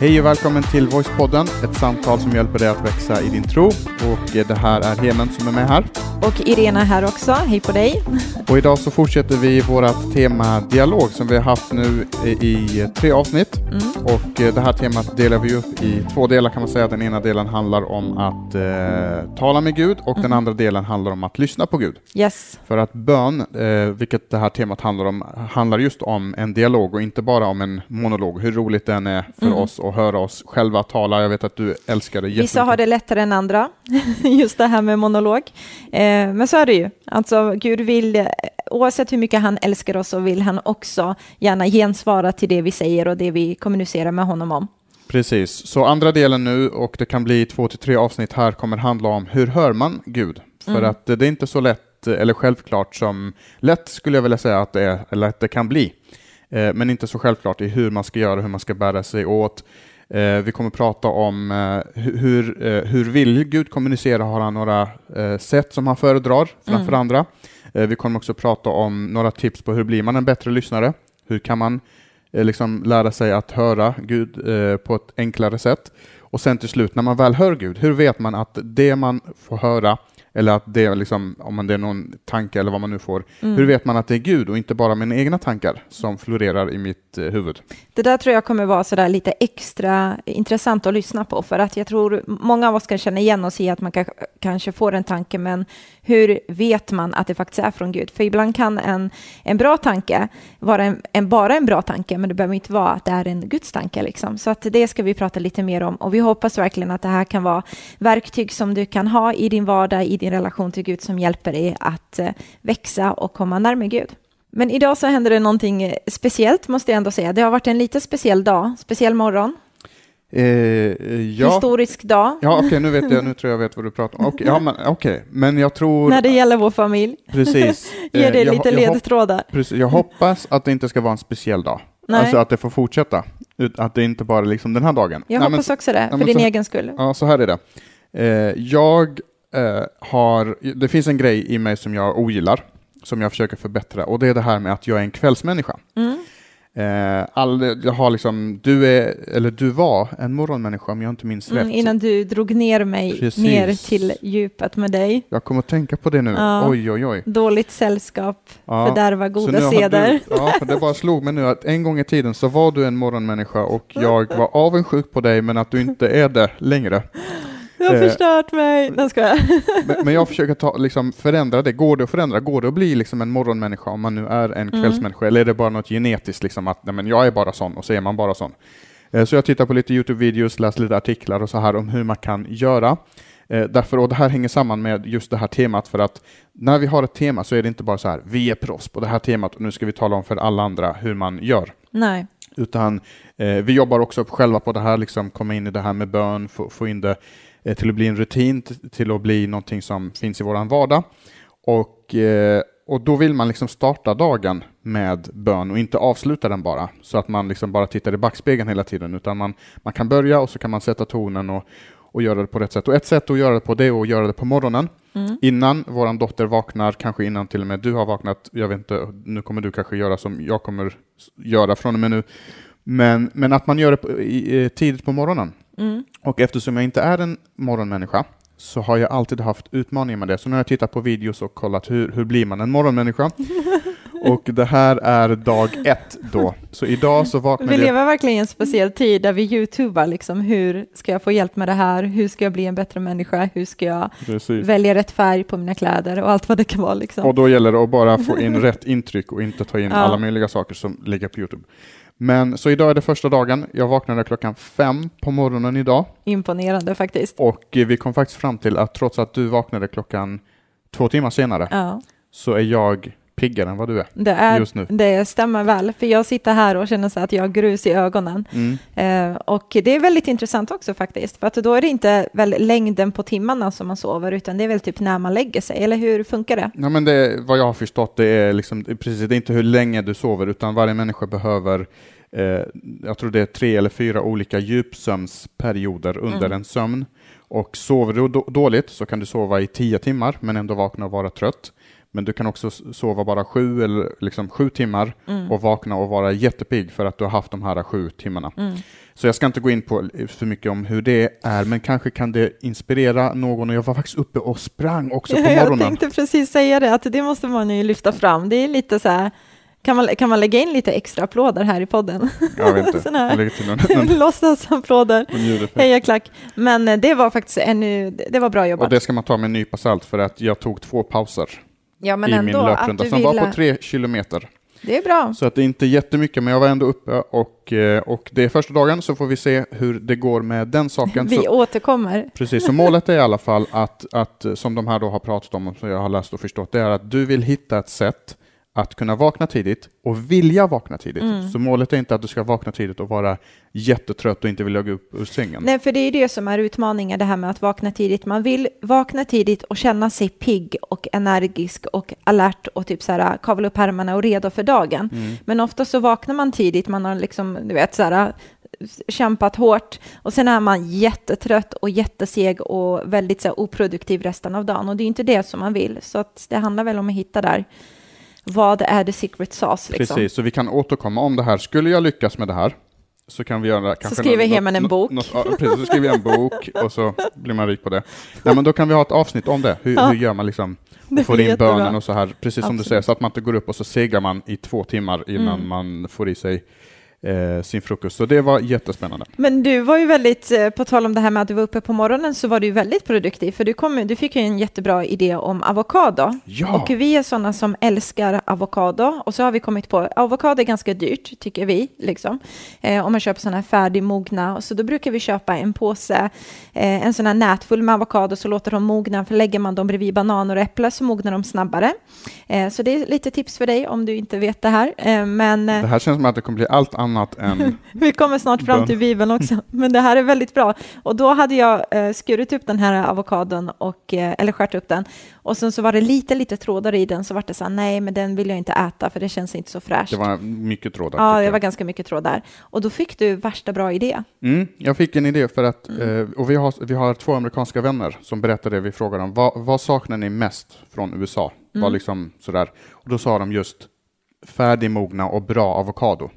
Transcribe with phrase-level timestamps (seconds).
[0.00, 3.66] Hej och välkommen till Voicepodden, ett samtal som hjälper dig att växa i din tro.
[3.66, 5.84] Och eh, det här är Hemen som är med här.
[6.22, 8.02] Och Irena här också, hej på dig.
[8.48, 13.12] Och idag så fortsätter vi vårt tema dialog som vi har haft nu i tre
[13.12, 13.56] avsnitt.
[13.56, 13.82] Mm.
[14.04, 16.88] Och eh, det här temat delar vi upp i två delar kan man säga.
[16.88, 20.22] Den ena delen handlar om att eh, tala med Gud och mm.
[20.22, 21.96] den andra delen handlar om att lyssna på Gud.
[22.14, 22.58] Yes.
[22.66, 26.94] För att bön, eh, vilket det här temat handlar om, handlar just om en dialog
[26.94, 28.40] och inte bara om en monolog.
[28.40, 29.58] Hur roligt den är för mm.
[29.58, 31.22] oss att höra oss själva tala.
[31.22, 33.68] Jag vet att du älskar det Vissa har det lättare än andra,
[34.22, 35.42] just det här med monolog.
[35.92, 36.90] Eh, men så är det ju.
[37.06, 38.28] Alltså, Gud vill,
[38.70, 42.70] oavsett hur mycket han älskar oss, så vill han också gärna gensvara till det vi
[42.70, 44.68] säger och det vi kommunicerar med honom om.
[45.08, 48.76] Precis, så andra delen nu, och det kan bli två till tre avsnitt här, kommer
[48.76, 50.40] handla om hur hör man Gud?
[50.64, 50.90] För mm.
[50.90, 54.72] att det är inte så lätt, eller självklart som, lätt skulle jag vilja säga att
[54.72, 55.92] det är, eller att det kan bli.
[56.50, 59.26] Eh, men inte så självklart i hur man ska göra, hur man ska bära sig
[59.26, 59.64] åt.
[60.10, 64.24] Eh, vi kommer prata om eh, hur, hur vill Gud kommunicera?
[64.24, 64.88] Har han några
[65.38, 67.00] sätt som han föredrar framför mm.
[67.00, 67.24] andra?
[67.72, 70.92] Vi kommer också prata om några tips på hur blir man en bättre lyssnare?
[71.26, 71.80] Hur kan man
[72.32, 74.34] liksom lära sig att höra Gud
[74.84, 75.92] på ett enklare sätt?
[76.20, 79.20] Och sen till slut, när man väl hör Gud, hur vet man att det man
[79.36, 79.98] får höra
[80.38, 82.98] eller att det är liksom, om man det är någon tanke eller vad man nu
[82.98, 83.24] får.
[83.40, 83.56] Mm.
[83.56, 86.72] Hur vet man att det är Gud och inte bara mina egna tankar som florerar
[86.72, 87.60] i mitt eh, huvud?
[87.94, 91.76] Det där tror jag kommer vara sådär lite extra intressant att lyssna på, för att
[91.76, 93.92] jag tror många av oss kan känna igen oss i att man
[94.40, 95.64] kanske får en tanke, men
[96.02, 98.10] hur vet man att det faktiskt är från Gud?
[98.10, 99.10] För ibland kan en,
[99.42, 100.28] en bra tanke
[100.58, 103.28] vara en, en, bara en bra tanke, men det behöver inte vara att det är
[103.28, 104.02] en Guds tanke.
[104.02, 104.38] Liksom.
[104.38, 107.08] Så att det ska vi prata lite mer om och vi hoppas verkligen att det
[107.08, 107.62] här kan vara
[107.98, 111.52] verktyg som du kan ha i din vardag, i din relation till Gud som hjälper
[111.52, 112.28] dig att eh,
[112.60, 114.12] växa och komma närmare Gud.
[114.50, 117.32] Men idag så händer det någonting speciellt måste jag ändå säga.
[117.32, 119.56] Det har varit en lite speciell dag, speciell morgon.
[120.32, 121.50] Eh, ja.
[121.50, 122.38] Historisk dag.
[122.42, 124.26] Ja, okej, okay, nu vet jag, nu tror jag vet vad du pratar om.
[124.26, 125.20] Okay, ja, men, okay.
[125.30, 126.10] men jag tror...
[126.10, 127.16] När det gäller vår familj.
[127.32, 127.92] Precis.
[128.12, 129.42] Ge dig eh, lite ledtrådar.
[129.50, 131.80] Precis, jag hoppas att det inte ska vara en speciell dag.
[132.08, 132.20] Nej.
[132.20, 133.24] Alltså att det får fortsätta.
[133.76, 135.24] Att det inte bara är liksom den här dagen.
[135.26, 136.92] Jag nej, hoppas men, också det, för din så, egen skull.
[136.96, 137.58] Ja, så här är det.
[138.12, 139.20] Eh, jag
[139.54, 142.64] eh, har, det finns en grej i mig som jag ogillar,
[143.02, 145.76] som jag försöker förbättra, och det är det här med att jag är en kvällsmänniska.
[145.96, 146.18] Mm.
[146.78, 151.26] Eh, all, jag har liksom, du, är, eller du var en morgonmänniska om jag inte
[151.26, 151.74] minns mm, rätt.
[151.74, 153.44] Innan du drog ner mig Precis.
[153.44, 155.22] ner till djupet med dig.
[155.28, 156.30] Jag kommer att tänka på det nu.
[156.30, 156.68] Ja.
[156.68, 157.22] Oj, oj, oj.
[157.26, 158.86] Dåligt sällskap ja.
[158.86, 160.20] fördärvar goda seder.
[160.30, 162.86] Ja, för det bara slog mig nu att en gång i tiden så var du
[162.86, 167.02] en morgonmänniska och jag var avundsjuk på dig men att du inte är det längre.
[167.78, 168.90] Du har eh, förstört mig.
[168.90, 169.38] Den ska jag.
[170.04, 171.72] men, jag försöker ta, liksom, förändra det.
[171.72, 172.40] Går det att förändra?
[172.40, 174.82] Går det att bli liksom, en morgonmänniska om man nu är en mm.
[174.82, 175.26] kvällsmänniska?
[175.26, 177.84] Eller är det bara något genetiskt, liksom, att nej, men jag är bara sån och
[177.84, 178.52] så är man bara sån?
[179.10, 182.04] Eh, så jag tittar på lite Youtube-videos, läser lite artiklar och så här om hur
[182.04, 182.96] man kan göra.
[183.48, 186.22] Eh, därför, och det här hänger samman med just det här temat, för att
[186.52, 188.88] när vi har ett tema så är det inte bara så här, vi är proffs
[188.88, 191.38] på det här temat och nu ska vi tala om för alla andra hur man
[191.42, 191.72] gör.
[191.90, 192.26] Nej.
[192.56, 193.00] Utan
[193.36, 196.08] eh, vi jobbar också själva på det här, liksom komma in i det här med
[196.08, 197.16] bön, få, få in det
[197.74, 201.02] till att bli en rutin, till att bli någonting som finns i vår vardag.
[201.66, 206.62] Och, eh, och då vill man liksom starta dagen med bön och inte avsluta den
[206.62, 210.08] bara, så att man liksom bara tittar i backspegeln hela tiden, utan man, man kan
[210.08, 211.64] börja och så kan man sätta tonen och,
[212.12, 212.88] och göra det på rätt sätt.
[212.88, 215.38] Och ett sätt att göra det på det är att göra det på morgonen, mm.
[215.42, 218.48] innan vår dotter vaknar, kanske innan till och med du har vaknat.
[218.52, 220.94] Jag vet inte, nu kommer du kanske göra som jag kommer
[221.36, 222.22] göra från och med nu.
[222.90, 225.52] Men, men att man gör det på, i, tidigt på morgonen.
[225.78, 226.04] Mm.
[226.20, 228.24] Och eftersom jag inte är en morgonmänniska
[228.56, 230.38] så har jag alltid haft utmaningar med det.
[230.38, 233.30] Så nu har jag tittat på videos och kollat hur, hur blir man en morgonmänniska?
[234.24, 236.54] och det här är dag ett då.
[236.70, 240.40] Så idag så vaknade Vi lever verkligen i en speciell tid där vi youtubar liksom,
[240.40, 242.02] hur ska jag få hjälp med det här?
[242.02, 243.48] Hur ska jag bli en bättre människa?
[243.54, 244.66] Hur ska jag Precis.
[244.66, 247.26] välja rätt färg på mina kläder och allt vad det kan vara liksom.
[247.26, 249.96] Och då gäller det att bara få in rätt intryck och inte ta in ja.
[249.96, 251.62] alla möjliga saker som ligger på Youtube.
[252.20, 253.66] Men så idag är det första dagen.
[253.72, 256.04] Jag vaknade klockan fem på morgonen idag.
[256.24, 257.40] Imponerande faktiskt.
[257.40, 260.40] Och vi kom faktiskt fram till att trots att du vaknade klockan
[260.90, 262.02] två timmar senare ja.
[262.30, 264.86] så är jag piggare än vad du är, det är just nu.
[264.88, 267.92] Det stämmer väl, för jag sitter här och känner så att jag har grus i
[267.92, 268.44] ögonen.
[268.52, 268.78] Mm.
[268.94, 272.54] Eh, och det är väldigt intressant också faktiskt, för att då är det inte väl
[272.58, 275.84] längden på timmarna som man sover, utan det är väl typ när man lägger sig,
[275.84, 276.70] eller hur funkar det?
[276.74, 279.62] Ja, men det, vad jag har förstått, det är liksom, precis, det är inte hur
[279.62, 281.86] länge du sover, utan varje människa behöver
[282.32, 282.62] eh,
[283.02, 286.52] jag tror det är tre eller fyra olika djupsömnsperioder under mm.
[286.52, 287.04] en sömn.
[287.50, 291.10] Och sover du dåligt så kan du sova i tio timmar men ändå vakna och
[291.10, 291.72] vara trött.
[292.12, 295.52] Men du kan också sova bara sju eller liksom sju timmar mm.
[295.52, 298.52] och vakna och vara jättepigg för att du har haft de här sju timmarna.
[298.56, 298.76] Mm.
[299.14, 302.10] Så jag ska inte gå in på för mycket om hur det är, men kanske
[302.10, 303.70] kan det inspirera någon.
[303.70, 305.78] Och jag var faktiskt uppe och sprang också på morgonen.
[305.78, 308.48] Jag tänkte precis säga det, att det måste man ju lyfta fram.
[308.48, 309.30] Det är lite så här
[309.82, 312.28] kan man, kan man lägga in lite extra applåder här i podden?
[312.56, 313.10] Jag vet inte.
[313.18, 315.26] Här låtsasapplåder.
[315.78, 316.30] Heja klack.
[316.54, 318.84] Men eh, det var faktiskt ännu, det var bra jobbat.
[318.84, 321.48] Och det ska man ta med en nypa salt för att jag tog två pauser
[321.98, 323.40] ja, men i ändå, min löprunda som ville...
[323.40, 324.48] var på tre kilometer.
[324.82, 325.34] Det är bra.
[325.34, 328.44] Så att det är inte jättemycket, men jag var ändå uppe och, eh, och det
[328.44, 331.26] är första dagen så får vi se hur det går med den saken.
[331.26, 332.30] Vi så, återkommer.
[332.34, 335.54] Precis, så målet är i alla fall att, att, som de här då har pratat
[335.54, 337.88] om, och som jag har läst och förstått, det är att du vill hitta ett
[337.88, 338.36] sätt
[338.80, 341.22] att kunna vakna tidigt och vilja vakna tidigt.
[341.22, 341.48] Mm.
[341.48, 343.36] Så målet är inte att du ska vakna tidigt och vara
[343.72, 345.62] jättetrött och inte vilja gå upp ur sängen.
[345.64, 348.26] Nej, för det är det som är utmaningen, det här med att vakna tidigt.
[348.26, 353.12] Man vill vakna tidigt och känna sig pigg och energisk och alert och typ så
[353.12, 355.10] här kavla upp ärmarna och redo för dagen.
[355.12, 355.36] Mm.
[355.44, 358.32] Men ofta så vaknar man tidigt, man har liksom, du vet, så här
[359.08, 364.54] kämpat hårt och sen är man jättetrött och jätteseg och väldigt så här, oproduktiv resten
[364.54, 365.98] av dagen och det är inte det som man vill.
[366.02, 367.64] Så att det handlar väl om att hitta där
[368.44, 369.92] vad är the secret sauce?
[369.92, 370.16] Liksom?
[370.16, 371.58] Precis, så vi kan återkomma om det här.
[371.58, 372.76] Skulle jag lyckas med det här
[373.28, 374.16] så kan vi göra kanske...
[374.16, 375.10] Så skriver något, Heman en bok.
[375.10, 378.02] Något, ja, precis, så skriver jag en bok och så blir man rik på det.
[378.42, 379.76] Nej, men då kan vi ha ett avsnitt om det.
[379.82, 380.08] Hur, ja.
[380.08, 380.76] hur gör man liksom?
[381.24, 382.84] Får in bönen och så här, precis som Absolut.
[382.84, 385.30] du säger, så att man inte går upp och så seglar man i två timmar
[385.30, 385.68] innan mm.
[385.68, 386.64] man får i sig
[387.22, 388.16] eh, sin frukost.
[388.16, 389.26] Så det var jättespännande.
[389.36, 391.62] Men du var ju väldigt, eh, på tal om det här med att du var
[391.62, 394.58] uppe på morgonen, så var du väldigt produktiv, för du, kom, du fick ju en
[394.58, 396.40] jättebra idé om avokado.
[396.44, 396.74] Ja.
[396.74, 400.64] Och vi är sådana som älskar avokado, och så har vi kommit på, avokado är
[400.64, 402.38] ganska dyrt, tycker vi, liksom.
[402.80, 406.30] Eh, om man köper sådana här färdigmogna, så då brukar vi köpa en påse,
[406.72, 409.74] eh, en sån här nät full med avokado, så låter de mogna, för lägger man
[409.74, 411.92] dem bredvid bananer och äpplen så mognar de snabbare.
[412.46, 414.94] Eh, så det är lite tips för dig om du inte vet det här.
[414.96, 418.12] Eh, men, det här känns som att det kommer bli allt annat annat än Vi
[418.12, 420.74] kommer snart fram till Bibeln också, men det här är väldigt bra.
[421.02, 424.88] Och då hade jag eh, skurit upp den här avokadon, och, eh, eller skärt upp
[424.88, 427.64] den, och sen så var det lite, lite trådar i den, så var det så
[427.64, 430.10] här, nej, men den vill jag inte äta, för det känns inte så fräscht.
[430.10, 431.18] Det var mycket trådar.
[431.18, 432.42] Ja, det var ganska mycket trådar.
[432.60, 434.22] Och då fick du värsta bra idé.
[434.42, 436.20] Mm, jag fick en idé för att, mm.
[436.20, 439.52] eh, och vi har, vi har två amerikanska vänner som berättade, vi frågade dem, vad,
[439.56, 441.52] vad saknar ni mest från USA?
[441.74, 441.82] Mm.
[441.82, 442.70] Var liksom sådär.
[442.90, 443.88] Och då sa de just
[444.46, 446.30] färdigmogna och bra avokado.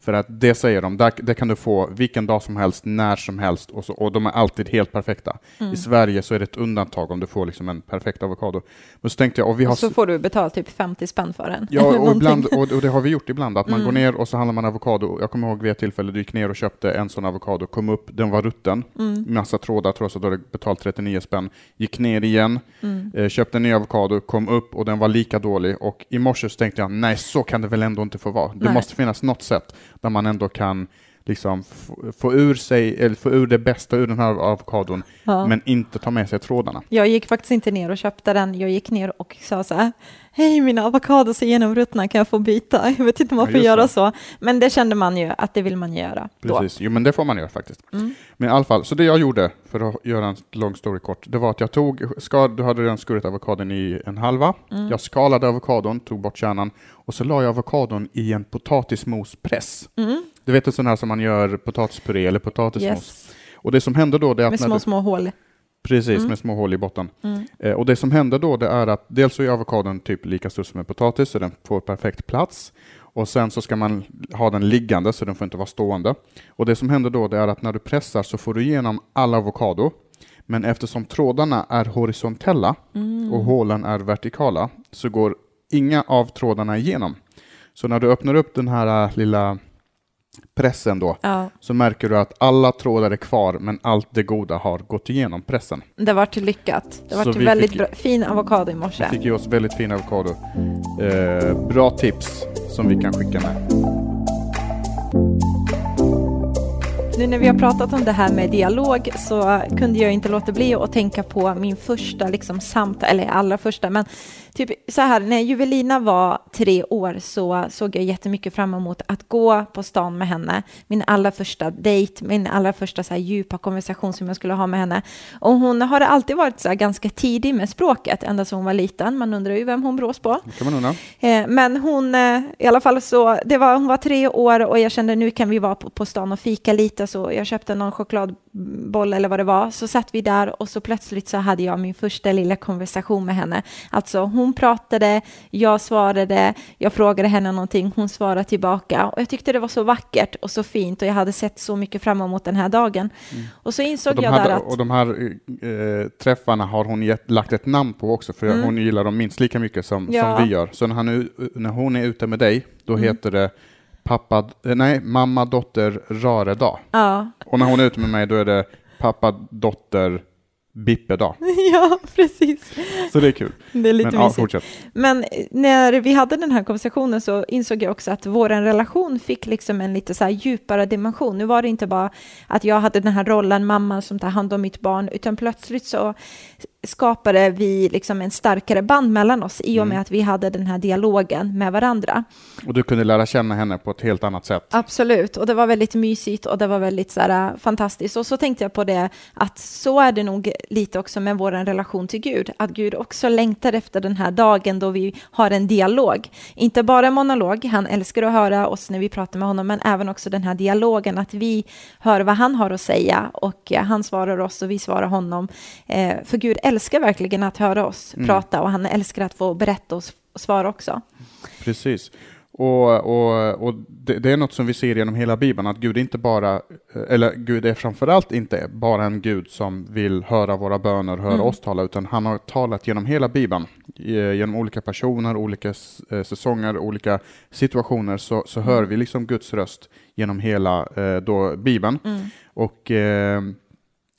[0.00, 3.16] För att det säger de, där, det kan du få vilken dag som helst, när
[3.16, 5.38] som helst och, så, och de är alltid helt perfekta.
[5.58, 5.72] Mm.
[5.72, 8.62] I Sverige så är det ett undantag om du får liksom en perfekt avokado.
[9.00, 9.72] Men så tänkte jag, och vi har...
[9.72, 11.66] Och så får du betalt typ 50 spänn för den.
[11.70, 13.84] Ja, och, ibland, och, och, det har vi gjort ibland, att man mm.
[13.84, 15.18] går ner och så handlar man avokado.
[15.20, 17.88] Jag kommer ihåg vid ett tillfälle, du gick ner och köpte en sån avokado, kom
[17.88, 19.24] upp, den var rutten, mm.
[19.28, 21.50] massa trådar, jag, så du hade betalt 39 spänn.
[21.76, 23.12] Gick ner igen, mm.
[23.14, 25.82] eh, köpte en ny avokado, kom upp och den var lika dålig.
[25.82, 28.52] Och i morse så tänkte jag, nej, så kan det väl ändå inte få vara.
[28.54, 28.74] Det nej.
[28.74, 30.86] måste finnas något sätt där man ändå kan
[31.24, 31.64] liksom
[32.18, 35.46] få ur sig, eller få ur det bästa ur den här avokadon, ja.
[35.46, 36.82] men inte ta med sig trådarna.
[36.88, 38.58] Jag gick faktiskt inte ner och köpte den.
[38.58, 39.92] Jag gick ner och sa så här,
[40.32, 42.90] hej mina avokados är genomruttna, kan jag få byta?
[42.98, 45.54] Jag vet inte om man får ja, göra så, men det kände man ju att
[45.54, 46.28] det vill man göra.
[46.42, 46.84] Precis, då.
[46.84, 47.80] jo men det får man göra faktiskt.
[47.92, 48.14] Mm.
[48.36, 51.26] Men i alla fall, så det jag gjorde, för att göra en lång story kort,
[51.28, 54.88] det var att jag tog, skal, du hade redan skurit avokadon i en halva, mm.
[54.88, 59.88] jag skalade avokadon, tog bort kärnan, och så la jag avokadon i en potatismospress.
[59.96, 60.22] Mm.
[60.50, 62.90] Du vet en sån här som man gör potatispuré eller potatismos.
[62.90, 63.34] Yes.
[63.54, 64.52] Och det som händer då, det är att...
[64.52, 65.30] Med små, du, små hål.
[65.82, 66.28] Precis, mm.
[66.28, 67.08] med små hål i botten.
[67.22, 67.46] Mm.
[67.58, 70.50] Eh, och det som händer då, det är att dels så är avokadon typ lika
[70.50, 72.72] stor som en potatis, så den får perfekt plats.
[72.96, 76.14] Och sen så ska man ha den liggande, så den får inte vara stående.
[76.48, 79.00] Och det som händer då, det är att när du pressar så får du igenom
[79.12, 79.90] all avokado.
[80.46, 83.32] Men eftersom trådarna är horisontella mm.
[83.32, 85.34] och hålen är vertikala så går
[85.72, 87.14] inga av trådarna igenom.
[87.74, 89.58] Så när du öppnar upp den här äh, lilla
[90.60, 91.50] pressen då, ja.
[91.60, 95.42] så märker du att alla trådar är kvar, men allt det goda har gått igenom
[95.42, 95.82] pressen.
[95.96, 97.02] Det var till lyckat.
[97.08, 99.04] Det var till väldigt fick, bra, fin avokado i morse.
[99.10, 100.30] Vi fick ge oss väldigt fin avokado.
[101.00, 103.72] Eh, bra tips som vi kan skicka med.
[107.18, 110.52] Nu när vi har pratat om det här med dialog så kunde jag inte låta
[110.52, 114.04] bli att tänka på min första liksom samtal, eller allra första, men
[114.54, 119.28] typ så här, när Juvelina var tre år så såg jag jättemycket fram emot att
[119.28, 120.62] gå på stan med henne.
[120.86, 124.66] Min allra första dejt, min allra första så här djupa konversation som jag skulle ha
[124.66, 125.02] med henne.
[125.40, 128.74] Och hon har alltid varit så här ganska tidig med språket, ända sedan hon var
[128.74, 129.18] liten.
[129.18, 130.40] Man undrar ju vem hon brås på.
[130.58, 130.94] kan man undra.
[131.20, 134.78] Eh, men hon, eh, i alla fall så, det var, hon var tre år och
[134.78, 137.06] jag kände nu kan vi vara på, på stan och fika lite.
[137.06, 137.92] så jag köpte någon
[138.52, 141.80] chokladboll eller vad det var, så satt vi där och så plötsligt så hade jag
[141.80, 143.62] min första lilla konversation med henne.
[143.90, 149.52] Alltså hon pratade, jag svarade, jag frågade henne någonting, hon svarade tillbaka och jag tyckte
[149.52, 152.44] det var så vackert och så fint och jag hade sett så mycket fram emot
[152.44, 153.10] den här dagen.
[153.32, 153.44] Mm.
[153.62, 154.62] Och så insåg och jag här, där att...
[154.62, 155.06] Och de här
[155.62, 158.62] äh, träffarna har hon gett, lagt ett namn på också, för mm.
[158.62, 160.36] hon gillar dem minst lika mycket som, ja.
[160.36, 160.68] som vi gör.
[160.72, 163.04] Så när, han, när hon är ute med dig, då mm.
[163.04, 163.50] heter det
[164.02, 166.78] pappa, eh, nej, mamma, dotter, rare-dag.
[166.90, 167.30] Ja.
[167.46, 168.64] Och när hon är ute med mig, då är det
[168.98, 170.22] pappa, dotter,
[170.72, 171.36] Bippedag.
[171.72, 172.74] ja, precis.
[173.12, 173.52] Så det är kul.
[173.72, 174.64] Det är lite Men, ja, fortsätt.
[174.92, 179.46] Men när vi hade den här konversationen så insåg jag också att vår relation fick
[179.46, 181.38] liksom en lite så här djupare dimension.
[181.38, 182.10] Nu var det inte bara
[182.46, 185.84] att jag hade den här rollen, mamman som tar hand om mitt barn, utan plötsligt
[185.84, 186.14] så
[186.82, 190.02] skapade vi liksom en starkare band mellan oss i och med mm.
[190.02, 192.24] att vi hade den här dialogen med varandra.
[192.66, 194.66] Och du kunde lära känna henne på ett helt annat sätt.
[194.70, 198.16] Absolut, och det var väldigt mysigt och det var väldigt så här, fantastiskt.
[198.16, 201.52] Och så tänkte jag på det att så är det nog lite också med vår
[201.52, 205.66] relation till Gud, att Gud också längtar efter den här dagen då vi har en
[205.66, 206.28] dialog.
[206.54, 209.80] Inte bara en monolog, han älskar att höra oss när vi pratar med honom, men
[209.80, 211.64] även också den här dialogen, att vi
[211.98, 215.48] hör vad han har att säga och han svarar oss och vi svarar honom.
[215.86, 218.26] Eh, för Gud älskar verkligen att höra oss mm.
[218.26, 221.00] prata och han älskar att få berätta och svara också.
[221.64, 222.10] Precis.
[222.52, 225.96] Och, och, och det, det, är något som vi ser genom hela Bibeln, att Gud
[225.96, 226.60] inte bara,
[227.08, 231.46] eller Gud är framförallt inte bara en Gud som vill höra våra böner, höra mm.
[231.46, 233.66] oss tala, utan han har talat genom hela Bibeln.
[233.96, 235.68] Genom olika personer, olika
[236.10, 237.18] eh, säsonger, olika
[237.50, 241.98] situationer så, så hör vi liksom Guds röst genom hela eh, då, Bibeln.
[242.04, 242.20] Mm.
[242.54, 243.42] Och eh,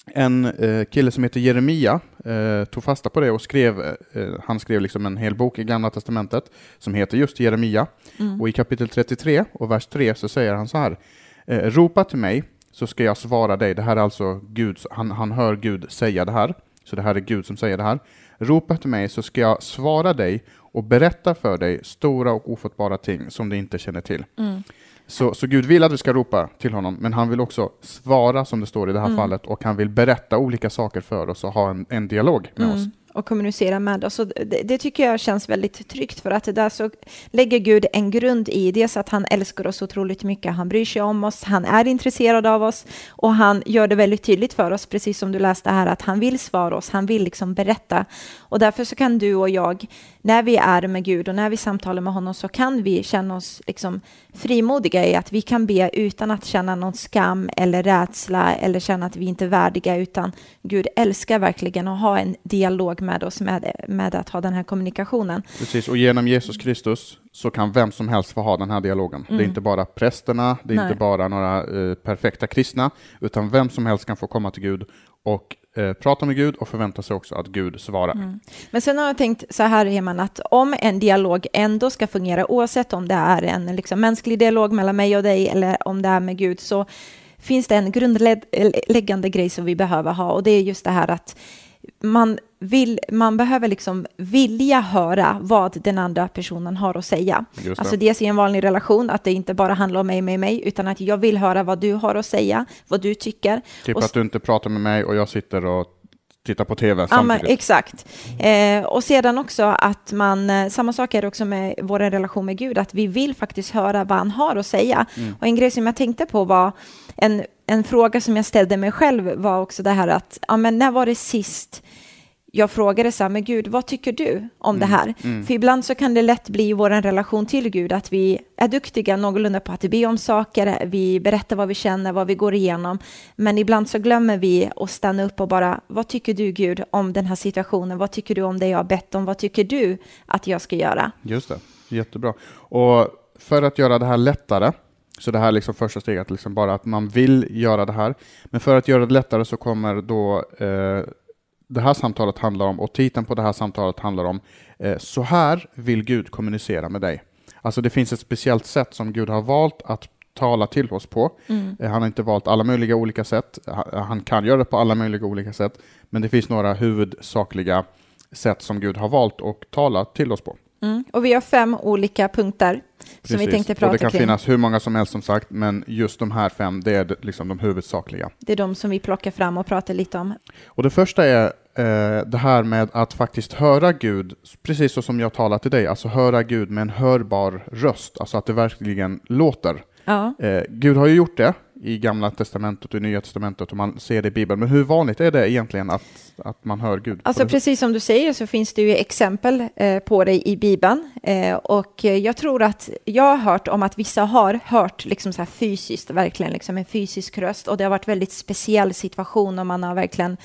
[0.05, 3.81] en eh, kille som heter Jeremia eh, tog fasta på det och skrev,
[4.13, 6.43] eh, han skrev liksom en hel bok i Gamla Testamentet
[6.79, 7.88] som heter just Jeremia.
[8.20, 8.41] Mm.
[8.41, 10.98] Och i kapitel 33 och vers 3 så säger han så här,
[11.46, 13.75] eh, ropa till mig så ska jag svara dig.
[13.75, 16.53] Det här är alltså Gud, han, han hör Gud säga det här,
[16.84, 18.00] så det här är Gud som säger det här.
[18.38, 22.98] Ropa till mig så ska jag svara dig och berätta för dig stora och ofattbara
[22.98, 24.25] ting som du inte känner till.
[24.38, 24.63] Mm.
[25.12, 28.46] Så, så Gud vill att vi ska ropa till honom, men han vill också svara
[28.46, 29.18] som det står i det här mm.
[29.18, 32.65] fallet och han vill berätta olika saker för oss och ha en, en dialog med
[32.65, 32.77] mm.
[32.77, 34.18] oss och kommunicera med oss.
[34.18, 36.89] Det, det, tycker jag känns väldigt tryggt för att där så
[37.32, 40.86] lägger Gud en grund i det, så att han älskar oss otroligt mycket, han bryr
[40.86, 44.72] sig om oss, han är intresserad av oss och han gör det väldigt tydligt för
[44.72, 48.06] oss, precis som du läste här, att han vill svara oss, han vill liksom berätta.
[48.39, 49.86] Och därför så kan du och jag,
[50.22, 53.36] när vi är med Gud och när vi samtalar med honom så kan vi känna
[53.36, 54.01] oss liksom
[54.34, 59.06] frimodiga i att vi kan be utan att känna någon skam eller rädsla eller känna
[59.06, 60.32] att vi inte är värdiga, utan
[60.63, 64.63] Gud älskar verkligen att ha en dialog med oss med, med att ha den här
[64.63, 65.41] kommunikationen.
[65.60, 69.22] Precis, och genom Jesus Kristus så kan vem som helst få ha den här dialogen.
[69.22, 69.25] Mm.
[69.27, 69.50] Det är mm.
[69.50, 70.86] inte bara prästerna, det är Nej.
[70.86, 72.91] inte bara några eh, perfekta kristna,
[73.22, 74.84] utan vem som helst kan få komma till Gud
[75.24, 78.13] och eh, prata med Gud och förvänta sig också att Gud svarar.
[78.13, 78.39] Mm.
[78.72, 82.51] Men sen har jag tänkt så här, Heman, att om en dialog ändå ska fungera,
[82.51, 86.10] oavsett om det är en liksom, mänsklig dialog mellan mig och dig eller om det
[86.10, 86.86] är med Gud, så
[87.38, 91.12] finns det en grundläggande grej som vi behöver ha och det är just det här
[91.12, 91.36] att
[92.02, 97.46] man, vill, man behöver liksom vilja höra vad den andra personen har att säga.
[97.64, 97.80] Det.
[97.80, 100.68] Alltså dels i en vanlig relation, att det inte bara handlar om mig, mig, mig,
[100.68, 103.62] utan att jag vill höra vad du har att säga, vad du tycker.
[103.86, 105.88] Typ och, att du inte pratar med mig och jag sitter och
[106.46, 107.44] tittar på tv samtidigt.
[107.44, 108.06] Ja, exakt.
[108.40, 112.46] Eh, och sedan också att man, eh, samma sak är det också med vår relation
[112.46, 115.06] med Gud, att vi vill faktiskt höra vad han har att säga.
[115.18, 115.36] Mm.
[115.40, 116.72] Och en grej som jag tänkte på var
[117.16, 120.78] en, en fråga som jag ställde mig själv var också det här att, ja men
[120.78, 121.84] när var det sist
[122.54, 125.13] jag frågade så här, men Gud, vad tycker du om mm, det här?
[125.24, 125.46] Mm.
[125.46, 128.68] För ibland så kan det lätt bli i vår relation till Gud att vi är
[128.68, 132.54] duktiga någorlunda på att be om saker, vi berättar vad vi känner, vad vi går
[132.54, 133.00] igenom,
[133.36, 137.13] men ibland så glömmer vi att stanna upp och bara, vad tycker du Gud om
[137.13, 137.98] den här situationen?
[137.98, 139.25] Vad tycker du om det jag har bett om?
[139.25, 141.12] Vad tycker du att jag ska göra?
[141.22, 141.60] Just det,
[141.90, 142.34] jättebra.
[142.54, 143.08] Och
[143.40, 144.72] för att göra det här lättare,
[145.22, 148.16] så det här är liksom första steget, liksom bara att man vill göra det här.
[148.46, 151.04] Men för att göra det lättare så kommer då eh,
[151.68, 154.40] det här samtalet handlar om och titeln på det här samtalet handlar om
[154.80, 157.24] eh, Så här vill Gud kommunicera med dig.
[157.62, 161.32] Alltså det finns ett speciellt sätt som Gud har valt att tala till oss på.
[161.48, 161.78] Mm.
[161.80, 163.60] Eh, han har inte valt alla möjliga olika sätt.
[163.94, 167.84] Han kan göra det på alla möjliga olika sätt, men det finns några huvudsakliga
[168.32, 170.58] sätt som Gud har valt att tala till oss på.
[170.82, 171.04] Mm.
[171.14, 172.82] Och vi har fem olika punkter
[173.22, 173.38] Precis.
[173.38, 173.92] som vi tänkte prata kring.
[173.92, 174.20] Det kan kring.
[174.20, 177.48] finnas hur många som helst som sagt, men just de här fem, det är liksom
[177.48, 178.30] de huvudsakliga.
[178.40, 180.34] Det är de som vi plockar fram och pratar lite om.
[180.66, 181.46] Och det första är
[181.76, 184.34] eh, det här med att faktiskt höra Gud,
[184.64, 188.38] precis så som jag talar till dig, alltså höra Gud med en hörbar röst, alltså
[188.38, 189.84] att det verkligen låter.
[190.06, 190.34] Ja.
[190.40, 194.00] Eh, Gud har ju gjort det i Gamla Testamentet och i Nya Testamentet och man
[194.00, 194.60] ser det i Bibeln.
[194.60, 197.20] Men hur vanligt är det egentligen att, att man hör Gud?
[197.24, 201.12] Alltså precis som du säger så finns det ju exempel eh, på det i Bibeln.
[201.24, 205.42] Eh, och jag tror att jag har hört om att vissa har hört liksom så
[205.42, 207.68] här fysiskt, verkligen liksom en fysisk röst.
[207.68, 210.38] Och det har varit väldigt speciell situation och man har verkligen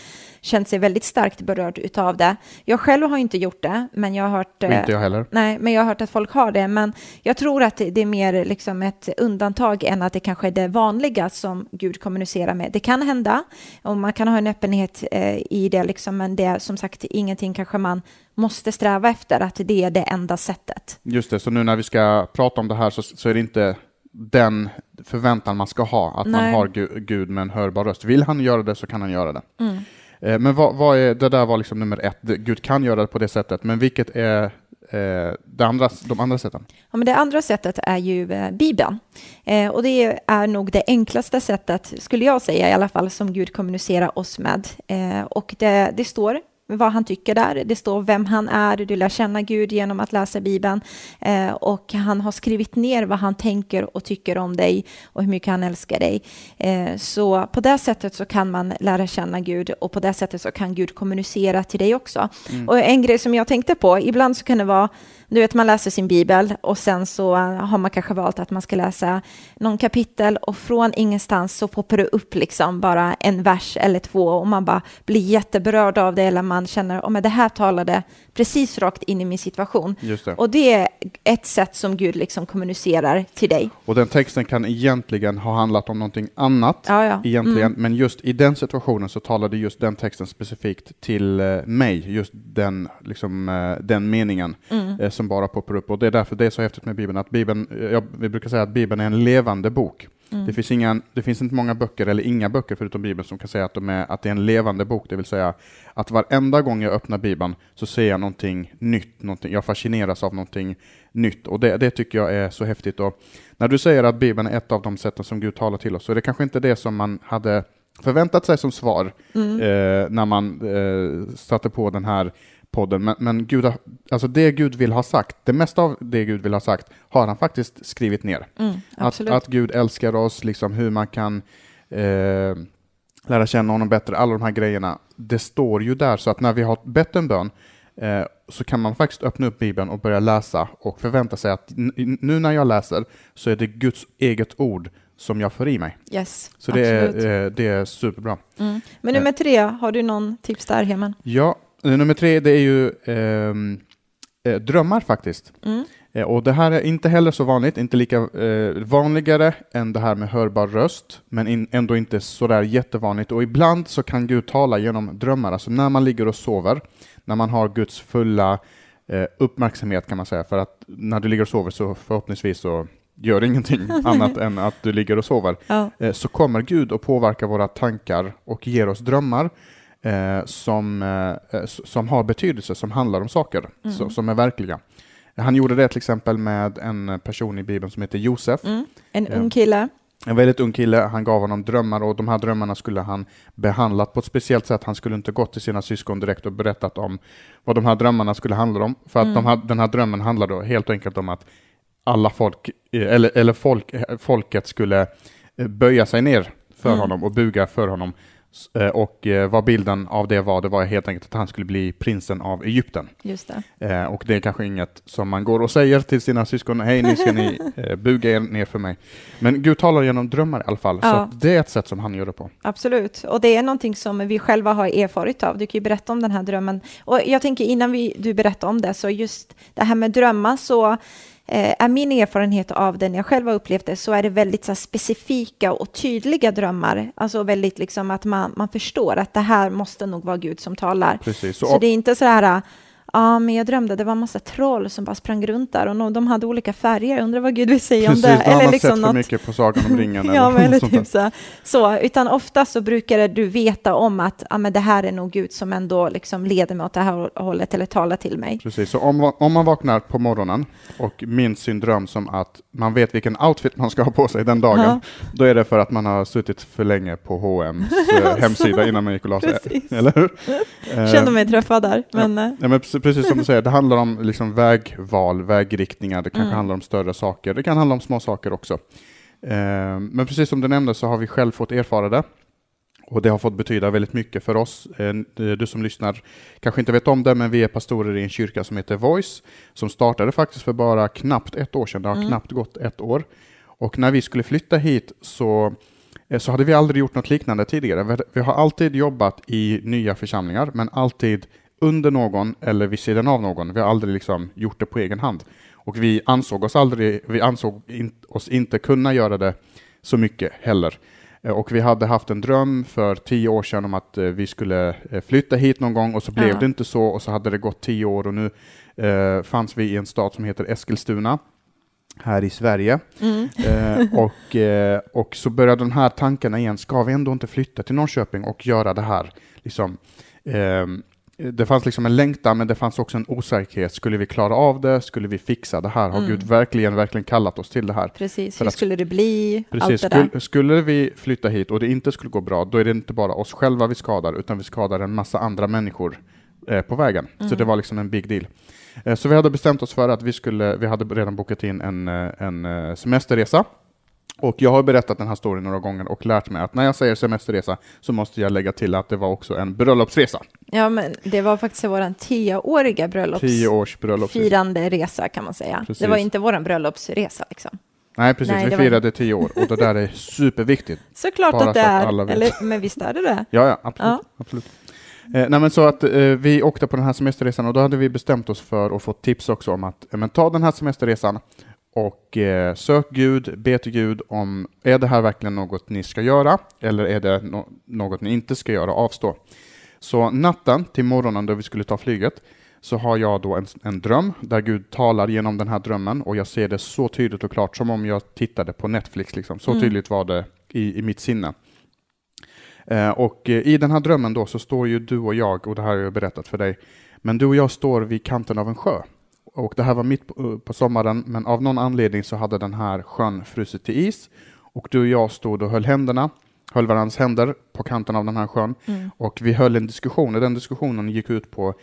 [0.46, 2.36] känt sig väldigt starkt berörd utav det.
[2.64, 4.62] Jag själv har inte gjort det, men jag har hört...
[4.62, 5.26] Inte jag heller.
[5.30, 6.68] Nej, men jag har hört att folk har det.
[6.68, 10.50] Men jag tror att det är mer liksom ett undantag än att det kanske är
[10.50, 12.72] det vanliga som Gud kommunicerar med.
[12.72, 13.44] Det kan hända
[13.82, 17.04] och man kan ha en öppenhet eh, i det, liksom, men det är som sagt
[17.04, 18.02] ingenting kanske man
[18.34, 20.98] måste sträva efter, att det är det enda sättet.
[21.02, 23.40] Just det, så nu när vi ska prata om det här så, så är det
[23.40, 23.76] inte
[24.12, 24.68] den
[25.04, 26.40] förväntan man ska ha, att Nej.
[26.40, 26.66] man har
[27.00, 28.04] Gud med en hörbar röst.
[28.04, 29.42] Vill han göra det så kan han göra det.
[29.60, 29.78] Mm.
[30.20, 33.06] Eh, men vad, vad, är, det där var liksom nummer ett, Gud kan göra det
[33.06, 34.44] på det sättet, men vilket är
[34.90, 36.66] eh, det andra, de andra sätten?
[36.90, 38.98] Ja, men det andra sättet är ju eh, Bibeln.
[39.44, 43.32] Eh, och det är nog det enklaste sättet, skulle jag säga i alla fall, som
[43.32, 44.68] Gud kommunicerar oss med.
[44.86, 47.62] Eh, och det, det står vad han tycker där.
[47.64, 50.80] Det står vem han är, du lär känna Gud genom att läsa Bibeln
[51.20, 55.30] eh, och han har skrivit ner vad han tänker och tycker om dig och hur
[55.30, 56.22] mycket han älskar dig.
[56.56, 60.42] Eh, så på det sättet så kan man lära känna Gud och på det sättet
[60.42, 62.28] så kan Gud kommunicera till dig också.
[62.50, 62.68] Mm.
[62.68, 64.88] Och en grej som jag tänkte på, ibland så kan det vara
[65.28, 68.62] du vet, man läser sin bibel och sen så har man kanske valt att man
[68.62, 69.22] ska läsa
[69.56, 74.28] någon kapitel och från ingenstans så poppar det upp liksom bara en vers eller två
[74.28, 78.02] och man bara blir jätteberörd av det eller man känner, oh, det här talade
[78.34, 79.96] precis rakt in i min situation.
[80.00, 80.26] Det.
[80.26, 80.88] Och det är
[81.24, 83.70] ett sätt som Gud liksom kommunicerar till dig.
[83.84, 87.20] Och den texten kan egentligen ha handlat om någonting annat, ja, ja.
[87.24, 87.82] egentligen, mm.
[87.82, 92.30] men just i den situationen så talade just den texten specifikt till eh, mig, just
[92.34, 95.00] den, liksom, eh, den meningen mm.
[95.00, 95.90] Eh, som bara poppar upp.
[95.90, 98.48] Och det är därför det är så häftigt med Bibeln, att Bibeln, jag, vi brukar
[98.48, 100.08] säga att Bibeln är en levande bok.
[100.32, 100.46] Mm.
[100.46, 103.48] Det, finns inga, det finns inte många böcker, eller inga böcker förutom Bibeln, som kan
[103.48, 105.54] säga att, de är, att det är en levande bok, det vill säga
[105.94, 110.34] att varenda gång jag öppnar Bibeln så ser jag någonting nytt, någonting, jag fascineras av
[110.34, 110.76] någonting
[111.12, 113.00] nytt, och det, det tycker jag är så häftigt.
[113.00, 113.18] Och
[113.56, 116.04] när du säger att Bibeln är ett av de sätten som Gud talar till oss,
[116.04, 117.64] så är det kanske inte det som man hade
[118.02, 119.60] förväntat sig som svar mm.
[119.60, 122.32] eh, när man eh, satte på den här
[122.70, 123.72] podden, men, men Gud,
[124.10, 127.26] alltså det Gud vill ha sagt, det mesta av det Gud vill ha sagt har
[127.26, 128.46] han faktiskt skrivit ner.
[128.58, 131.42] Mm, att, att Gud älskar oss, liksom hur man kan
[131.88, 132.56] eh,
[133.26, 136.52] lära känna honom bättre, alla de här grejerna, det står ju där, så att när
[136.52, 137.50] vi har bett en bön
[137.96, 141.72] eh, så kan man faktiskt öppna upp Bibeln och börja läsa och förvänta sig att
[141.76, 143.04] nu när jag läser
[143.34, 145.96] så är det Guds eget ord som jag får i mig.
[146.12, 148.38] Yes, så det är, eh, det är superbra.
[148.58, 148.80] Mm.
[149.00, 151.14] Men nummer tre, har du någon tips där, Heman?
[151.22, 153.80] Ja, Eh, nummer tre, det är ju ehm,
[154.44, 155.52] eh, drömmar faktiskt.
[155.64, 155.84] Mm.
[156.12, 160.00] Eh, och det här är inte heller så vanligt, inte lika eh, vanligare än det
[160.00, 163.32] här med hörbar röst, men in, ändå inte sådär jättevanligt.
[163.32, 166.80] Och ibland så kan Gud tala genom drömmar, alltså när man ligger och sover,
[167.24, 168.58] när man har Guds fulla
[169.08, 172.86] eh, uppmärksamhet kan man säga, för att när du ligger och sover så förhoppningsvis så
[173.16, 175.90] gör ingenting annat än att du ligger och sover, ja.
[175.98, 179.50] eh, så kommer Gud att påverka våra tankar och ger oss drömmar
[180.02, 181.02] eh, som,
[181.50, 183.96] eh, som har betydelse, som handlar om saker mm.
[183.96, 184.78] så, som är verkliga.
[185.36, 188.64] Han gjorde det till exempel med en person i Bibeln som heter Josef.
[188.64, 188.86] Mm.
[189.12, 189.88] En ung kille.
[190.26, 194.12] En väldigt ung kille, han gav honom drömmar och de här drömmarna skulle han behandlat
[194.12, 194.84] på ett speciellt sätt.
[194.84, 197.18] Han skulle inte gått till sina syskon direkt och berättat om
[197.64, 198.94] vad de här drömmarna skulle handla om.
[199.06, 199.34] För att mm.
[199.34, 201.44] de här, den här drömmen handlade helt enkelt om att
[202.06, 205.06] alla folk, eh, eller, eller folk, folket skulle
[205.56, 207.00] böja sig ner för mm.
[207.00, 208.12] honom och buga för honom
[208.74, 211.64] Eh, och eh, vad bilden av det var, det var helt enkelt att han skulle
[211.64, 213.08] bli prinsen av Egypten.
[213.22, 213.86] Just det.
[213.86, 217.02] Eh, och det är kanske inget som man går och säger till sina syskon, hej
[217.02, 217.58] nu ska ni
[217.96, 218.96] buga er ner för mig.
[219.38, 221.28] Men Gud talar genom drömmar i alla fall, ja.
[221.32, 222.50] så det är ett sätt som han gör det på.
[222.62, 225.58] Absolut, och det är någonting som vi själva har erfarit av.
[225.58, 226.80] Du kan ju berätta om den här drömmen.
[227.04, 230.56] Och jag tänker innan vi, du berättar om det, så just det här med drömmar
[230.56, 230.98] så eh,
[231.46, 234.74] är min erfarenhet av den jag själv har upplevt det så är det väldigt så
[234.74, 237.12] specifika och tydliga drömmar.
[237.14, 240.76] Alltså väldigt liksom att man, man förstår att det här måste nog vara Gud som
[240.76, 241.18] talar.
[241.24, 241.56] Precis.
[241.56, 242.62] Så, så det är inte så här
[243.12, 246.12] Ja, men jag drömde det var en massa troll som bara sprang runt där och
[246.12, 247.22] de hade olika färger.
[247.22, 248.36] Undrar vad Gud vill säga Precis, om det.
[248.36, 249.10] Precis, eller har liksom sett något...
[249.10, 250.26] för mycket på Sagan om ringen.
[250.34, 251.30] ja, eller, eller typ så.
[251.64, 251.98] så.
[251.98, 255.52] Utan ofta så brukar du veta om att ja, men det här är nog Gud
[255.52, 258.58] som ändå liksom leder mig åt det här hållet eller talar till mig.
[258.62, 260.66] Precis, så om, om man vaknar på morgonen
[260.98, 264.44] och minns sin dröm som att man vet vilken outfit man ska ha på sig
[264.44, 265.00] den dagen, ja.
[265.32, 267.84] då är det för att man har suttit för länge på H&M's
[268.22, 269.82] eh, hemsida innan man gick och la sig.
[269.90, 270.30] Eller hur?
[271.12, 272.02] Känner mig träffad där.
[272.12, 272.52] Men, ja, eh.
[272.60, 276.56] ja, men precis som du säger, det handlar om liksom vägval, vägriktningar, det kanske mm.
[276.56, 278.74] handlar om större saker, det kan handla om små saker också.
[279.42, 282.22] Eh, men precis som du nämnde så har vi själv fått erfara det.
[283.08, 284.86] Och det har fått betyda väldigt mycket för oss.
[284.86, 286.22] Eh, du som lyssnar
[286.60, 289.42] kanske inte vet om det, men vi är pastorer i en kyrka som heter Voice,
[289.74, 292.02] som startade faktiskt för bara knappt ett år sedan.
[292.02, 292.28] Det har mm.
[292.28, 293.24] knappt gått ett år.
[293.78, 295.74] Och när vi skulle flytta hit så,
[296.28, 298.18] eh, så hade vi aldrig gjort något liknande tidigare.
[298.32, 301.46] Vi har alltid jobbat i nya församlingar, men alltid
[301.80, 303.72] under någon eller vid sidan av någon.
[303.72, 305.44] Vi har aldrig liksom gjort det på egen hand.
[305.74, 309.54] Och vi ansåg oss aldrig, vi ansåg in, oss inte kunna göra det
[310.02, 310.98] så mycket heller.
[311.42, 314.46] Eh, och vi hade haft en dröm för tio år sedan om att eh, vi
[314.46, 316.56] skulle eh, flytta hit någon gång och så blev ja.
[316.58, 318.50] det inte så och så hade det gått tio år och nu
[319.06, 321.38] eh, fanns vi i en stad som heter Eskilstuna
[322.22, 322.98] här i Sverige.
[323.20, 323.48] Mm.
[323.66, 327.82] Eh, och, eh, och så började de här tankarna igen, ska vi ändå inte flytta
[327.82, 329.32] till Norrköping och göra det här?
[329.62, 329.96] Liksom,
[331.38, 333.92] det fanns liksom en längtan, men det fanns också en osäkerhet.
[333.92, 335.00] Skulle vi klara av det?
[335.00, 336.08] Skulle vi fixa det här?
[336.08, 336.30] Har mm.
[336.30, 338.08] Gud verkligen, verkligen kallat oss till det här?
[338.08, 339.64] Precis, hur skulle det bli?
[339.70, 342.78] Precis, Allt det skulle, skulle vi flytta hit och det inte skulle gå bra, då
[342.78, 346.18] är det inte bara oss själva vi skadar, utan vi skadar en massa andra människor
[346.68, 347.26] eh, på vägen.
[347.38, 347.48] Mm.
[347.48, 348.46] Så det var liksom en big deal.
[349.04, 351.80] Eh, så vi hade bestämt oss för att vi skulle, vi hade redan bokat in
[351.80, 353.64] en, eh, en eh, semesterresa
[354.40, 356.94] och jag har berättat den här storyn några gånger och lärt mig att när jag
[356.94, 360.42] säger semesterresa så måste jag lägga till att det var också en bröllopsresa.
[360.66, 363.40] Ja, men det var faktiskt vår tioåriga bröllops...
[363.40, 364.44] Tio års bröllopsresa.
[364.44, 365.84] Firande resa kan man säga.
[365.86, 365.98] Precis.
[365.98, 367.78] Det var inte vår bröllopsresa liksom.
[368.16, 368.54] Nej, precis.
[368.54, 369.10] Nej, vi firade var...
[369.10, 371.02] tio år och det där är superviktigt.
[371.14, 373.44] Såklart att det är, att eller, men visst är det det?
[373.50, 374.20] Ja, ja, absolut.
[374.22, 374.22] Ja.
[374.36, 374.64] absolut.
[375.34, 377.96] Eh, nej, men så att eh, vi åkte på den här semesterresan och då hade
[377.96, 380.70] vi bestämt oss för att få tips också om att eh, men ta den här
[380.70, 381.38] semesterresan
[381.96, 386.22] och eh, sök Gud, be till Gud om, är det här verkligen något ni ska
[386.22, 389.36] göra eller är det no något ni inte ska göra, avstå.
[389.98, 392.42] Så natten till morgonen då vi skulle ta flyget
[392.80, 396.36] så har jag då en, en dröm där Gud talar genom den här drömmen och
[396.36, 399.36] jag ser det så tydligt och klart som om jag tittade på Netflix.
[399.36, 399.58] Liksom.
[399.58, 399.82] Så mm.
[399.82, 401.52] tydligt var det i, i mitt sinne.
[402.86, 405.74] Eh, och eh, i den här drömmen då så står ju du och jag, och
[405.74, 406.78] det här har jag berättat för dig,
[407.16, 409.02] men du och jag står vid kanten av en sjö
[409.56, 412.74] och det här var mitt på, på, sommaren, men av någon anledning så hade den
[412.74, 416.30] här sjön frusit till is och du och jag stod och höll händerna,
[416.72, 419.10] höll varandras händer på kanten av den här sjön mm.
[419.16, 421.74] och vi höll en diskussion och den diskussionen gick ut på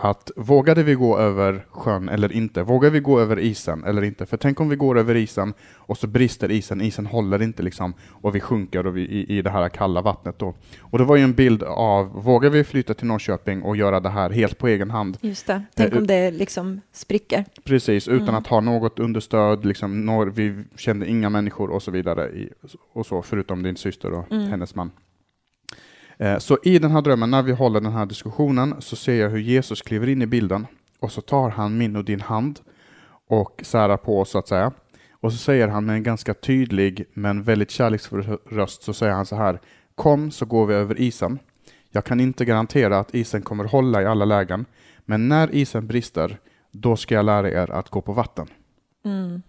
[0.00, 2.62] att vågade vi gå över sjön eller inte?
[2.62, 4.26] Vågar vi gå över isen eller inte?
[4.26, 7.94] För tänk om vi går över isen och så brister isen, isen håller inte liksom
[8.10, 10.54] och vi sjunker och vi, i, i det här kalla vattnet då.
[10.80, 14.08] Och det var ju en bild av, vågar vi flytta till Norrköping och göra det
[14.08, 15.18] här helt på egen hand?
[15.20, 17.44] Just det, tänk eh, om det liksom spricker.
[17.64, 18.34] Precis, utan mm.
[18.34, 22.48] att ha något understöd, liksom, når, vi kände inga människor och så vidare i,
[22.92, 24.48] och så, förutom din syster och mm.
[24.48, 24.90] hennes man.
[26.18, 29.30] Eh, så i den här drömmen, när vi håller den här diskussionen, så ser jag
[29.30, 30.66] hur Jesus kliver in i bilden
[31.00, 32.60] och så tar han min och din hand
[33.28, 34.72] och särar på oss så att säga.
[35.20, 39.26] Och så säger han med en ganska tydlig men väldigt kärleksfull röst så säger han
[39.26, 39.60] så här
[39.94, 41.38] Kom så går vi över isen.
[41.90, 44.66] Jag kan inte garantera att isen kommer hålla i alla lägen,
[45.04, 46.38] men när isen brister,
[46.70, 48.46] då ska jag lära er att gå på vatten.
[49.04, 49.42] Mm.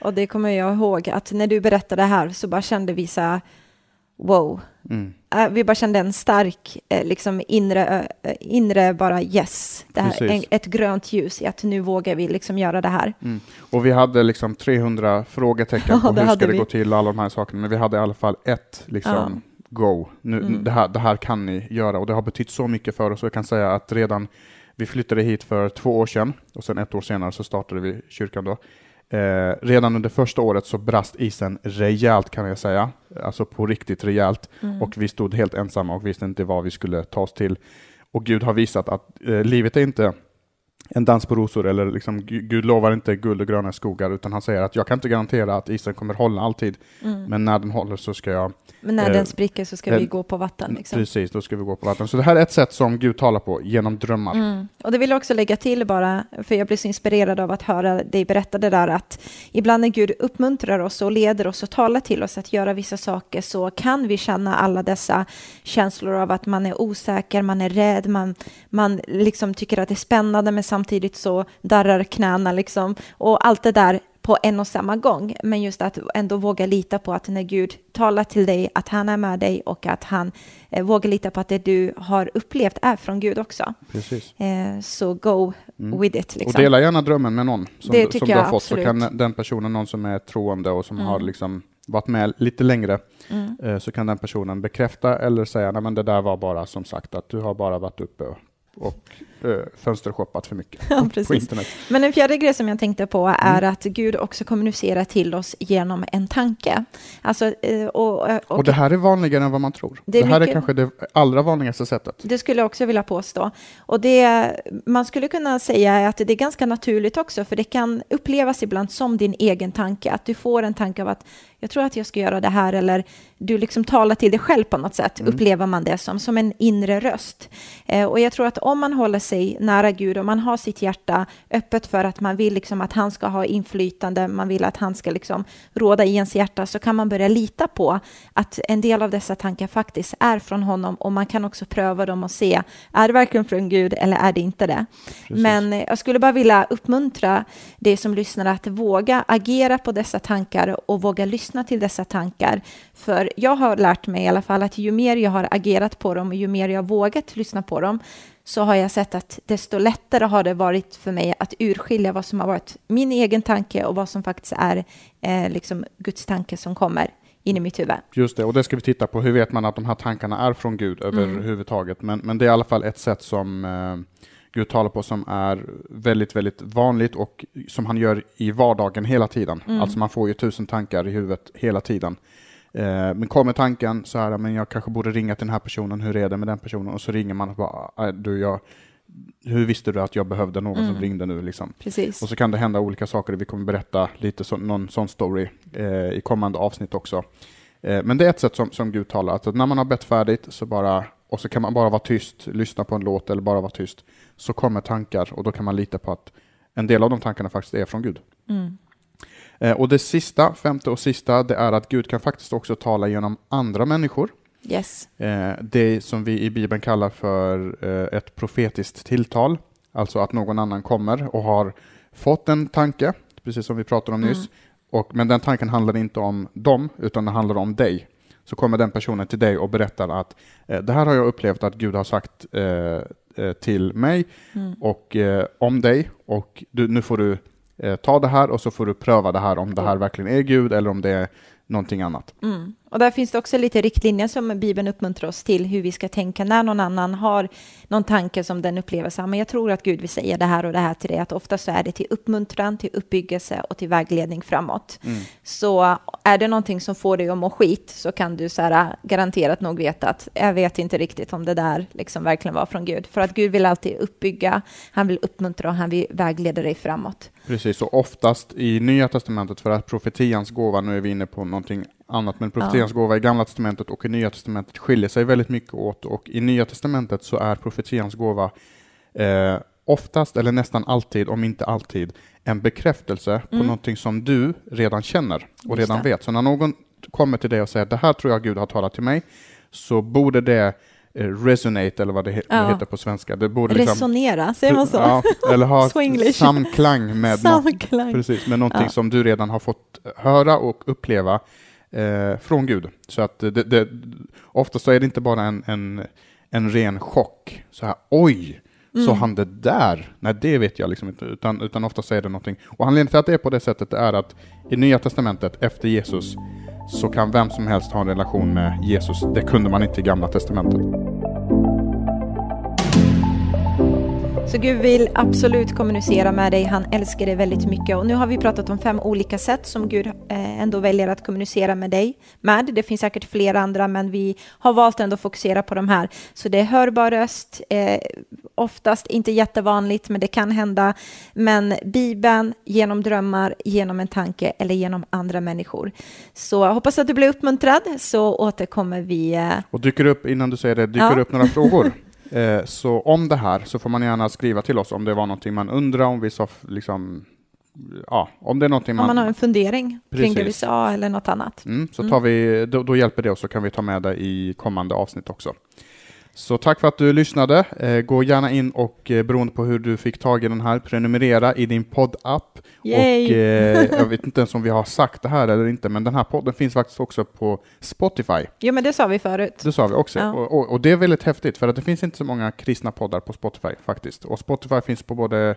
[0.00, 3.06] Och det kommer jag ihåg att när du berättade det här så bara kände vi
[3.06, 3.40] så här,
[4.20, 4.60] wow.
[4.90, 5.14] Mm.
[5.34, 10.22] Uh, vi bara kände en stark uh, liksom inre, uh, inre bara yes, det här,
[10.22, 13.14] en, ett grönt ljus i att nu vågar vi liksom göra det här.
[13.22, 13.40] Mm.
[13.70, 16.58] Och vi hade liksom 300 frågetecken på hur ska det vi.
[16.58, 20.08] gå till, alla de här sakerna, men vi hade i alla fall ett liksom, go.
[20.20, 20.64] Nu, mm.
[20.64, 23.22] det, här, det här kan ni göra och det har betytt så mycket för oss.
[23.22, 24.28] Jag kan säga att redan
[24.76, 28.00] vi flyttade hit för två år sedan och sen ett år senare så startade vi
[28.08, 28.56] kyrkan då.
[29.12, 32.90] Eh, redan under första året så brast isen rejält kan jag säga,
[33.22, 34.50] alltså på riktigt rejält.
[34.62, 34.82] Mm.
[34.82, 37.58] Och vi stod helt ensamma och visste inte vad vi skulle ta oss till.
[38.12, 40.12] Och Gud har visat att eh, livet är inte
[40.88, 44.42] en dans på rosor, eller liksom, Gud lovar inte guld och gröna skogar, utan han
[44.42, 47.24] säger att jag kan inte garantera att isen kommer hålla alltid, mm.
[47.24, 48.52] men när den håller så ska jag...
[48.80, 50.74] Men när eh, den spricker så ska eh, vi gå på vatten?
[50.74, 50.98] Liksom.
[50.98, 52.08] Precis, då ska vi gå på vatten.
[52.08, 54.34] Så det här är ett sätt som Gud talar på, genom drömmar.
[54.34, 54.68] Mm.
[54.84, 57.62] Och det vill jag också lägga till bara, för jag blir så inspirerad av att
[57.62, 59.20] höra dig berätta det där, att
[59.52, 62.96] ibland när Gud uppmuntrar oss och leder oss och talar till oss att göra vissa
[62.96, 65.24] saker, så kan vi känna alla dessa
[65.62, 68.34] känslor av att man är osäker, man är rädd, man,
[68.70, 72.94] man liksom tycker att det är spännande, men samtidigt så darrar knäna liksom.
[73.12, 75.34] Och allt det där på en och samma gång.
[75.42, 79.08] Men just att ändå våga lita på att när Gud talar till dig, att han
[79.08, 80.32] är med dig och att han
[80.70, 83.74] eh, vågar lita på att det du har upplevt är från Gud också.
[83.92, 84.40] Precis.
[84.40, 86.00] Eh, så go mm.
[86.00, 86.36] with it.
[86.36, 86.58] Liksom.
[86.58, 88.84] Och dela gärna drömmen med någon som, det som du har fått, absolut.
[88.84, 91.08] så kan den personen, någon som är troende och som mm.
[91.08, 93.56] har liksom varit med lite längre, mm.
[93.62, 96.84] eh, så kan den personen bekräfta eller säga, nej men det där var bara som
[96.84, 98.38] sagt att du har bara varit uppe och,
[98.76, 99.10] och
[99.44, 101.66] uh, fönstershoppat för mycket Ja, på internet.
[101.88, 103.72] Men en fjärde grej som jag tänkte på är Mm.
[103.72, 106.84] att Gud också kommunicerar till oss genom en tanke.
[107.22, 110.00] Alltså, eh, och, och, Och det här är vanligare än vad man tror.
[110.04, 112.14] Det Det, är här mycket- är kanske det allra vanligaste sättet.
[112.22, 113.50] Det skulle jag också vilja påstå.
[113.78, 114.50] Och det
[114.86, 118.62] man skulle kunna säga är att det är ganska naturligt också, för det kan upplevas
[118.62, 121.24] ibland som din egen tanke, att du får en tanke av att
[121.62, 123.04] jag tror att jag ska göra det här, eller
[123.38, 126.52] du liksom talar till dig själv på något sätt, upplever man det som, som en
[126.58, 127.48] inre röst.
[127.86, 130.82] Eh, och jag tror att om man håller sig nära Gud och man har sitt
[130.82, 134.76] hjärta öppet för att man vill liksom att han ska ha inflytande, man vill att
[134.76, 138.00] han ska liksom råda i ens hjärta, så kan man börja lita på
[138.32, 142.06] att en del av dessa tankar faktiskt är från honom och man kan också pröva
[142.06, 142.62] dem och se,
[142.92, 144.86] är det verkligen från Gud eller är det inte det?
[145.28, 145.42] Precis.
[145.42, 147.44] Men eh, jag skulle bara vilja uppmuntra
[147.78, 152.60] dig som lyssnar att våga agera på dessa tankar och våga lyssna till dessa tankar.
[152.94, 156.14] För jag har lärt mig i alla fall att ju mer jag har agerat på
[156.14, 157.98] dem och ju mer jag vågat lyssna på dem
[158.50, 162.24] så har jag sett att desto lättare har det varit för mig att urskilja vad
[162.24, 164.84] som har varit min egen tanke och vad som faktiskt är
[165.20, 167.10] eh, liksom Guds tanke som kommer
[167.44, 167.94] in i mitt huvud.
[168.14, 169.20] Just det, och det ska vi titta på.
[169.20, 172.02] Hur vet man att de här tankarna är från Gud överhuvudtaget?
[172.02, 173.96] Men, men det är i alla fall ett sätt som eh,
[174.52, 179.28] Gud talar på som är väldigt, väldigt vanligt och som han gör i vardagen hela
[179.28, 179.62] tiden.
[179.66, 182.16] Alltså man får ju tusen tankar i huvudet hela tiden.
[182.72, 186.00] Eh, men kommer tanken så här, men jag kanske borde ringa till den här personen,
[186.00, 186.94] hur är det med den personen?
[186.94, 188.60] Och så ringer man och bara, "Äh, du, jag,
[189.44, 191.42] hur visste du att jag behövde någon som ringde nu?
[191.42, 191.72] Liksom?
[191.78, 192.22] Precis.
[192.22, 193.32] Och så kan det hända olika saker.
[193.32, 197.22] Vi kommer berätta lite så, någon sån story eh, i kommande avsnitt också.
[197.80, 200.04] Eh, men det är ett sätt som, som Gud talar, att när man har bett
[200.04, 203.42] färdigt så bara, och så kan man bara vara tyst, lyssna på en låt eller
[203.42, 204.04] bara vara tyst,
[204.36, 206.32] så kommer tankar och då kan man lita på att
[206.74, 208.18] en del av de tankarna faktiskt är från Gud.
[208.48, 208.78] Mm.
[209.60, 213.08] Eh, och det sista, femte och sista, det är att Gud kan faktiskt också tala
[213.08, 214.30] genom andra människor.
[214.62, 215.08] Yes.
[215.18, 219.58] Eh, det som vi i Bibeln kallar för eh, ett profetiskt tilltal,
[219.92, 221.72] alltså att någon annan kommer och har
[222.12, 223.12] fått en tanke,
[223.44, 224.48] precis som vi pratade om nyss,
[224.90, 228.08] och, men den tanken handlar inte om dem, utan den handlar om dig.
[228.44, 231.74] Så kommer den personen till dig och berättar att det här har jag upplevt att
[231.74, 232.46] Gud har sagt
[233.60, 234.24] till mig
[234.80, 237.38] och eh, om dig och du, nu får du
[237.82, 240.30] eh, ta det här och så får du pröva det här om det här verkligen
[240.30, 241.28] är Gud eller om det är
[241.66, 242.34] någonting annat.
[242.42, 242.74] Mm.
[242.90, 246.08] Och där finns det också lite riktlinjer som Bibeln uppmuntrar oss till hur vi ska
[246.08, 247.48] tänka när någon annan har
[247.88, 250.64] någon tanke som den upplever så men jag tror att Gud vill säga det här
[250.64, 253.76] och det här till dig, att ofta så är det till uppmuntran, till uppbyggelse och
[253.76, 255.00] till vägledning framåt.
[255.42, 258.96] Så är det någonting som får dig att må skit så kan du så här,
[259.02, 262.84] garanterat nog veta att jag vet inte riktigt om det där liksom verkligen var från
[262.84, 263.06] Gud.
[263.06, 267.30] För att Gud vill alltid uppbygga, han vill uppmuntra och han vill vägleda dig framåt.
[267.46, 271.44] Precis, och oftast i Nya Testamentet, för att profetians gåva, nu är vi inne på
[271.44, 275.48] någonting annat, men profetians gåva i Gamla Testamentet och i Nya Testamentet skiljer sig väldigt
[275.48, 278.50] mycket åt och i Nya Testamentet så är profetians gåva
[279.14, 282.12] eh, oftast, eller nästan alltid, om inte alltid,
[282.44, 285.78] en bekräftelse på någonting som du redan känner och Mm.
[285.78, 286.08] Just redan det.
[286.08, 286.22] vet.
[286.22, 286.72] Så när någon
[287.10, 289.22] kommer till dig och säger det här tror jag Gud har talat till mig,
[289.70, 290.72] så borde det
[291.14, 292.68] eh, resonate, eller vad det he- Ja.
[292.68, 293.36] heter på svenska.
[293.36, 294.96] Det borde liksom, Resonera, säger man så?
[294.96, 295.88] Ja, eller ha
[296.34, 298.12] samklang med något Samklang.
[298.12, 298.88] Precis, med någonting Ja.
[298.88, 301.40] som du redan har fått höra och uppleva
[301.92, 302.88] eh, från Gud.
[303.08, 303.88] Så att det, det,
[304.44, 306.02] ofta så är det inte bara en, en,
[306.50, 307.64] en ren chock.
[307.70, 308.60] Så här, oj,
[308.94, 310.12] så han det där?
[310.20, 311.24] Nej, det vet jag liksom inte.
[311.24, 312.56] Utan, utan ofta är det någonting.
[312.66, 314.34] Och anledningen till att det är på det sättet är att
[314.70, 316.36] i Nya Testamentet, efter Jesus,
[316.88, 319.24] så kan vem som helst ha en relation med Jesus.
[319.34, 320.80] Det kunde man inte i Gamla Testamentet.
[324.50, 326.64] Så Gud vill absolut kommunicera med dig.
[326.64, 327.96] Han älskar dig väldigt mycket.
[327.96, 331.26] Och nu har vi pratat om fem olika sätt som Gud eh, ändå väljer att
[331.26, 332.70] kommunicera med dig med.
[332.74, 336.08] Det finns säkert flera andra, men vi har valt ändå att fokusera på de här.
[336.34, 338.00] Så det är hörbar röst, eh,
[338.54, 340.94] oftast inte jättevanligt, men det kan hända.
[341.34, 345.90] Men Bibeln, genom drömmar, genom en tanke eller genom andra människor.
[346.34, 349.34] Så jag hoppas att du blir uppmuntrad, så återkommer vi.
[349.34, 351.20] Eh, Och dyker upp, innan du säger det, dyker Ja.
[351.20, 351.92] upp några frågor.
[352.30, 355.26] Eh, så om det här så får man gärna skriva till oss om det var
[355.26, 357.24] någonting man undrar, om vi sa liksom,
[358.06, 359.06] ja, om det är någonting om man...
[359.06, 360.60] man har en fundering kring det vi Precis.
[360.60, 361.64] sa eller något annat.
[361.66, 364.14] mm, så tar vi, då, då hjälper det oss så kan vi ta med det
[364.14, 365.54] i kommande avsnitt också.
[366.40, 367.64] Så tack för att du lyssnade.
[367.76, 370.78] Eh, gå gärna in och eh, beroende på hur du fick tag i den här,
[370.78, 372.58] prenumerera i din poddapp.
[372.84, 373.26] Yay.
[373.26, 376.04] Och eh, jag vet inte ens om vi har sagt det här eller inte, men
[376.04, 378.46] den här podden finns faktiskt också på Spotify.
[378.60, 379.60] Jo, men det sa vi förut.
[379.62, 380.18] Det sa vi också.
[380.18, 380.32] Ja.
[380.32, 382.92] Och, och, och det är väldigt häftigt, för att det finns inte så många kristna
[382.92, 384.24] poddar på Spotify faktiskt.
[384.24, 385.54] Och Spotify finns på både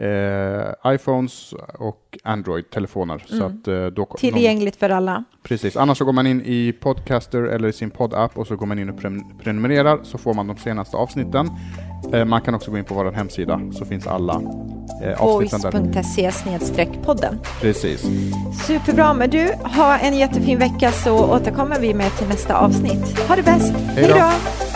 [0.00, 3.22] eh, iPhones och Android-telefoner.
[3.26, 3.46] Så Mm.
[3.46, 5.24] att, eh, då, Tillgängligt för alla.
[5.42, 8.66] Precis, annars så går man in i Podcaster eller i sin poddapp och så går
[8.66, 11.50] man in och prenum- prenumererar så får man de senaste avsnitten.
[12.12, 14.42] Eh, man kan också gå in på vår hemsida så finns alla
[15.02, 15.70] eh, avsnitten där.
[15.92, 17.38] Voice.se podden.
[17.60, 18.06] Precis.
[18.66, 23.18] Superbra, men du, ha en jättefin vecka så återkommer vi med till nästa avsnitt.
[23.28, 23.72] Ha det bäst.
[23.74, 24.73] Hej då.